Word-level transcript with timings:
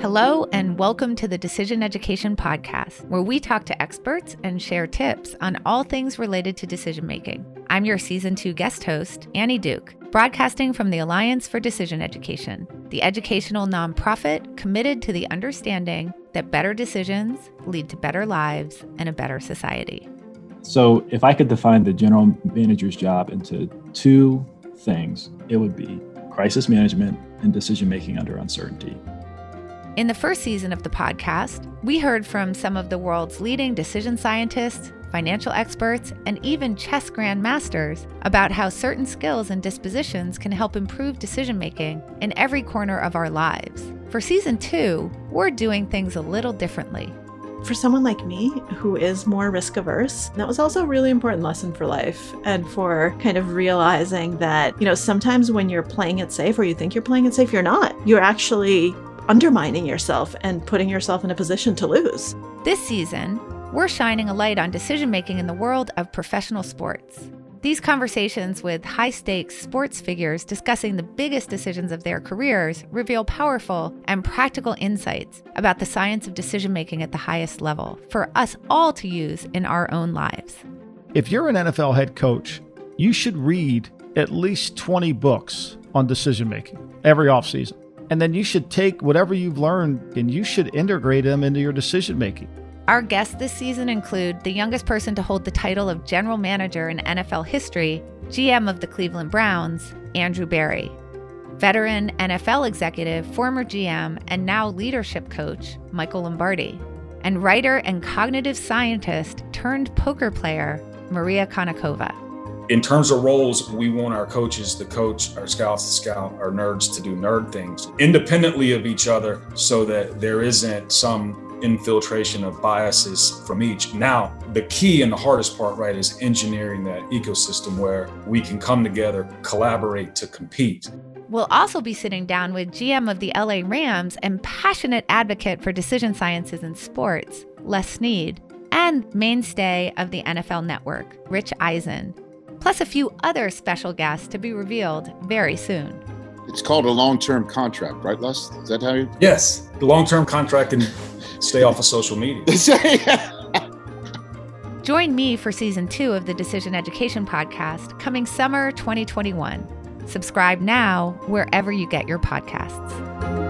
Hello, 0.00 0.46
and 0.50 0.78
welcome 0.78 1.14
to 1.16 1.28
the 1.28 1.36
Decision 1.36 1.82
Education 1.82 2.34
Podcast, 2.34 3.06
where 3.08 3.20
we 3.20 3.38
talk 3.38 3.66
to 3.66 3.82
experts 3.82 4.34
and 4.42 4.60
share 4.60 4.86
tips 4.86 5.36
on 5.42 5.58
all 5.66 5.84
things 5.84 6.18
related 6.18 6.56
to 6.56 6.66
decision 6.66 7.06
making. 7.06 7.44
I'm 7.68 7.84
your 7.84 7.98
season 7.98 8.34
two 8.34 8.54
guest 8.54 8.82
host, 8.82 9.28
Annie 9.34 9.58
Duke, 9.58 9.94
broadcasting 10.10 10.72
from 10.72 10.88
the 10.88 11.00
Alliance 11.00 11.46
for 11.46 11.60
Decision 11.60 12.00
Education, 12.00 12.66
the 12.88 13.02
educational 13.02 13.66
nonprofit 13.66 14.56
committed 14.56 15.02
to 15.02 15.12
the 15.12 15.28
understanding 15.30 16.14
that 16.32 16.50
better 16.50 16.72
decisions 16.72 17.50
lead 17.66 17.90
to 17.90 17.96
better 17.98 18.24
lives 18.24 18.82
and 18.96 19.06
a 19.06 19.12
better 19.12 19.38
society. 19.38 20.08
So, 20.62 21.04
if 21.10 21.24
I 21.24 21.34
could 21.34 21.48
define 21.48 21.84
the 21.84 21.92
general 21.92 22.34
manager's 22.44 22.96
job 22.96 23.28
into 23.28 23.66
two 23.92 24.46
things, 24.78 25.28
it 25.50 25.58
would 25.58 25.76
be 25.76 26.00
crisis 26.30 26.70
management 26.70 27.18
and 27.42 27.52
decision 27.52 27.90
making 27.90 28.18
under 28.18 28.38
uncertainty. 28.38 28.96
In 29.96 30.06
the 30.06 30.14
first 30.14 30.42
season 30.42 30.72
of 30.72 30.84
the 30.84 30.88
podcast, 30.88 31.66
we 31.82 31.98
heard 31.98 32.24
from 32.24 32.54
some 32.54 32.76
of 32.76 32.88
the 32.88 32.96
world's 32.96 33.40
leading 33.40 33.74
decision 33.74 34.16
scientists, 34.16 34.92
financial 35.10 35.50
experts, 35.50 36.12
and 36.26 36.38
even 36.46 36.76
chess 36.76 37.10
grandmasters 37.10 38.06
about 38.22 38.52
how 38.52 38.68
certain 38.68 39.04
skills 39.04 39.50
and 39.50 39.60
dispositions 39.60 40.38
can 40.38 40.52
help 40.52 40.76
improve 40.76 41.18
decision 41.18 41.58
making 41.58 42.00
in 42.20 42.32
every 42.38 42.62
corner 42.62 43.00
of 43.00 43.16
our 43.16 43.28
lives. 43.28 43.92
For 44.10 44.20
season 44.20 44.58
two, 44.58 45.10
we're 45.28 45.50
doing 45.50 45.88
things 45.88 46.14
a 46.14 46.20
little 46.20 46.52
differently. 46.52 47.12
For 47.64 47.74
someone 47.74 48.02
like 48.02 48.24
me 48.24 48.48
who 48.76 48.96
is 48.96 49.26
more 49.26 49.50
risk 49.50 49.76
averse, 49.76 50.30
that 50.30 50.48
was 50.48 50.58
also 50.58 50.82
a 50.82 50.86
really 50.86 51.10
important 51.10 51.42
lesson 51.42 51.74
for 51.74 51.86
life 51.86 52.32
and 52.44 52.66
for 52.66 53.14
kind 53.20 53.36
of 53.36 53.52
realizing 53.52 54.38
that, 54.38 54.80
you 54.80 54.86
know, 54.86 54.94
sometimes 54.94 55.52
when 55.52 55.68
you're 55.68 55.82
playing 55.82 56.20
it 56.20 56.32
safe 56.32 56.58
or 56.58 56.64
you 56.64 56.74
think 56.74 56.94
you're 56.94 57.02
playing 57.02 57.26
it 57.26 57.34
safe, 57.34 57.52
you're 57.52 57.60
not. 57.60 57.94
You're 58.06 58.22
actually 58.22 58.94
undermining 59.30 59.86
yourself 59.86 60.34
and 60.40 60.66
putting 60.66 60.88
yourself 60.88 61.22
in 61.22 61.30
a 61.30 61.34
position 61.36 61.72
to 61.76 61.86
lose. 61.86 62.34
This 62.64 62.84
season, 62.84 63.40
we're 63.72 63.86
shining 63.86 64.28
a 64.28 64.34
light 64.34 64.58
on 64.58 64.72
decision 64.72 65.08
making 65.08 65.38
in 65.38 65.46
the 65.46 65.54
world 65.54 65.92
of 65.96 66.10
professional 66.10 66.64
sports. 66.64 67.30
These 67.60 67.78
conversations 67.78 68.64
with 68.64 68.84
high 68.84 69.10
stakes 69.10 69.56
sports 69.56 70.00
figures 70.00 70.42
discussing 70.42 70.96
the 70.96 71.04
biggest 71.04 71.48
decisions 71.48 71.92
of 71.92 72.02
their 72.02 72.20
careers 72.20 72.82
reveal 72.90 73.24
powerful 73.24 73.94
and 74.06 74.24
practical 74.24 74.74
insights 74.78 75.44
about 75.54 75.78
the 75.78 75.86
science 75.86 76.26
of 76.26 76.34
decision 76.34 76.72
making 76.72 77.00
at 77.04 77.12
the 77.12 77.18
highest 77.18 77.60
level 77.60 78.00
for 78.10 78.32
us 78.34 78.56
all 78.68 78.92
to 78.94 79.06
use 79.06 79.46
in 79.54 79.64
our 79.64 79.88
own 79.92 80.12
lives. 80.12 80.56
If 81.14 81.30
you're 81.30 81.48
an 81.48 81.54
NFL 81.54 81.94
head 81.94 82.16
coach, 82.16 82.60
you 82.96 83.12
should 83.12 83.36
read 83.36 83.90
at 84.16 84.32
least 84.32 84.76
20 84.76 85.12
books 85.12 85.76
on 85.94 86.08
decision 86.08 86.48
making 86.48 87.00
every 87.04 87.28
offseason. 87.28 87.79
And 88.10 88.20
then 88.20 88.34
you 88.34 88.44
should 88.44 88.70
take 88.70 89.02
whatever 89.02 89.32
you've 89.32 89.58
learned 89.58 90.16
and 90.16 90.30
you 90.30 90.44
should 90.44 90.74
integrate 90.74 91.24
them 91.24 91.44
into 91.44 91.60
your 91.60 91.72
decision 91.72 92.18
making. 92.18 92.48
Our 92.88 93.02
guests 93.02 93.36
this 93.36 93.52
season 93.52 93.88
include 93.88 94.42
the 94.42 94.50
youngest 94.50 94.84
person 94.84 95.14
to 95.14 95.22
hold 95.22 95.44
the 95.44 95.52
title 95.52 95.88
of 95.88 96.04
general 96.04 96.36
manager 96.36 96.88
in 96.88 96.98
NFL 96.98 97.46
history, 97.46 98.02
GM 98.26 98.68
of 98.68 98.80
the 98.80 98.88
Cleveland 98.88 99.30
Browns, 99.30 99.94
Andrew 100.16 100.44
Berry, 100.44 100.90
veteran 101.54 102.10
NFL 102.18 102.66
executive, 102.66 103.24
former 103.32 103.64
GM, 103.64 104.20
and 104.26 104.44
now 104.44 104.70
leadership 104.70 105.30
coach, 105.30 105.76
Michael 105.92 106.22
Lombardi, 106.22 106.80
and 107.22 107.42
writer 107.42 107.76
and 107.76 108.02
cognitive 108.02 108.56
scientist 108.56 109.44
turned 109.52 109.94
poker 109.94 110.32
player, 110.32 110.82
Maria 111.10 111.46
Konnikova. 111.46 112.12
In 112.70 112.80
terms 112.80 113.10
of 113.10 113.24
roles, 113.24 113.68
we 113.68 113.90
want 113.90 114.14
our 114.14 114.24
coaches 114.24 114.76
to 114.76 114.84
coach, 114.84 115.36
our 115.36 115.48
scouts 115.48 115.86
to 115.86 115.90
scout, 115.90 116.34
our 116.34 116.52
nerds 116.52 116.94
to 116.94 117.02
do 117.02 117.16
nerd 117.16 117.50
things 117.50 117.88
independently 117.98 118.70
of 118.74 118.86
each 118.86 119.08
other 119.08 119.42
so 119.56 119.84
that 119.86 120.20
there 120.20 120.40
isn't 120.42 120.92
some 120.92 121.58
infiltration 121.64 122.44
of 122.44 122.62
biases 122.62 123.42
from 123.44 123.60
each. 123.60 123.92
Now, 123.92 124.32
the 124.52 124.62
key 124.62 125.02
and 125.02 125.10
the 125.10 125.16
hardest 125.16 125.58
part, 125.58 125.78
right, 125.78 125.96
is 125.96 126.16
engineering 126.22 126.84
that 126.84 127.00
ecosystem 127.10 127.76
where 127.76 128.08
we 128.24 128.40
can 128.40 128.60
come 128.60 128.84
together, 128.84 129.28
collaborate 129.42 130.14
to 130.14 130.28
compete. 130.28 130.88
We'll 131.28 131.48
also 131.50 131.80
be 131.80 131.92
sitting 131.92 132.24
down 132.24 132.54
with 132.54 132.70
GM 132.70 133.10
of 133.10 133.18
the 133.18 133.32
LA 133.34 133.62
Rams 133.68 134.16
and 134.22 134.40
passionate 134.44 135.04
advocate 135.08 135.60
for 135.60 135.72
decision 135.72 136.14
sciences 136.14 136.62
in 136.62 136.76
sports, 136.76 137.44
Les 137.64 137.88
Snead, 137.88 138.40
and 138.70 139.12
mainstay 139.12 139.92
of 139.96 140.12
the 140.12 140.22
NFL 140.22 140.64
Network, 140.64 141.16
Rich 141.28 141.52
Eisen, 141.58 142.14
plus 142.60 142.80
a 142.80 142.86
few 142.86 143.12
other 143.22 143.50
special 143.50 143.92
guests 143.92 144.28
to 144.28 144.38
be 144.38 144.52
revealed 144.52 145.12
very 145.22 145.56
soon. 145.56 145.98
It's 146.48 146.62
called 146.62 146.84
a 146.84 146.90
long-term 146.90 147.48
contract, 147.48 148.04
right, 148.04 148.20
Les? 148.20 148.50
Is 148.56 148.68
that 148.68 148.82
how 148.82 148.94
you? 148.94 149.10
Yes, 149.20 149.68
the 149.78 149.86
long-term 149.86 150.26
contract 150.26 150.72
and 150.72 150.82
stay 151.40 151.62
off 151.62 151.78
of 151.78 151.84
social 151.84 152.16
media. 152.16 152.44
Join 154.82 155.14
me 155.14 155.36
for 155.36 155.52
season 155.52 155.86
two 155.88 156.12
of 156.12 156.26
the 156.26 156.34
Decision 156.34 156.74
Education 156.74 157.26
Podcast 157.26 157.98
coming 158.00 158.26
summer 158.26 158.72
2021. 158.72 160.08
Subscribe 160.08 160.60
now 160.60 161.12
wherever 161.26 161.70
you 161.70 161.86
get 161.86 162.08
your 162.08 162.18
podcasts. 162.18 163.49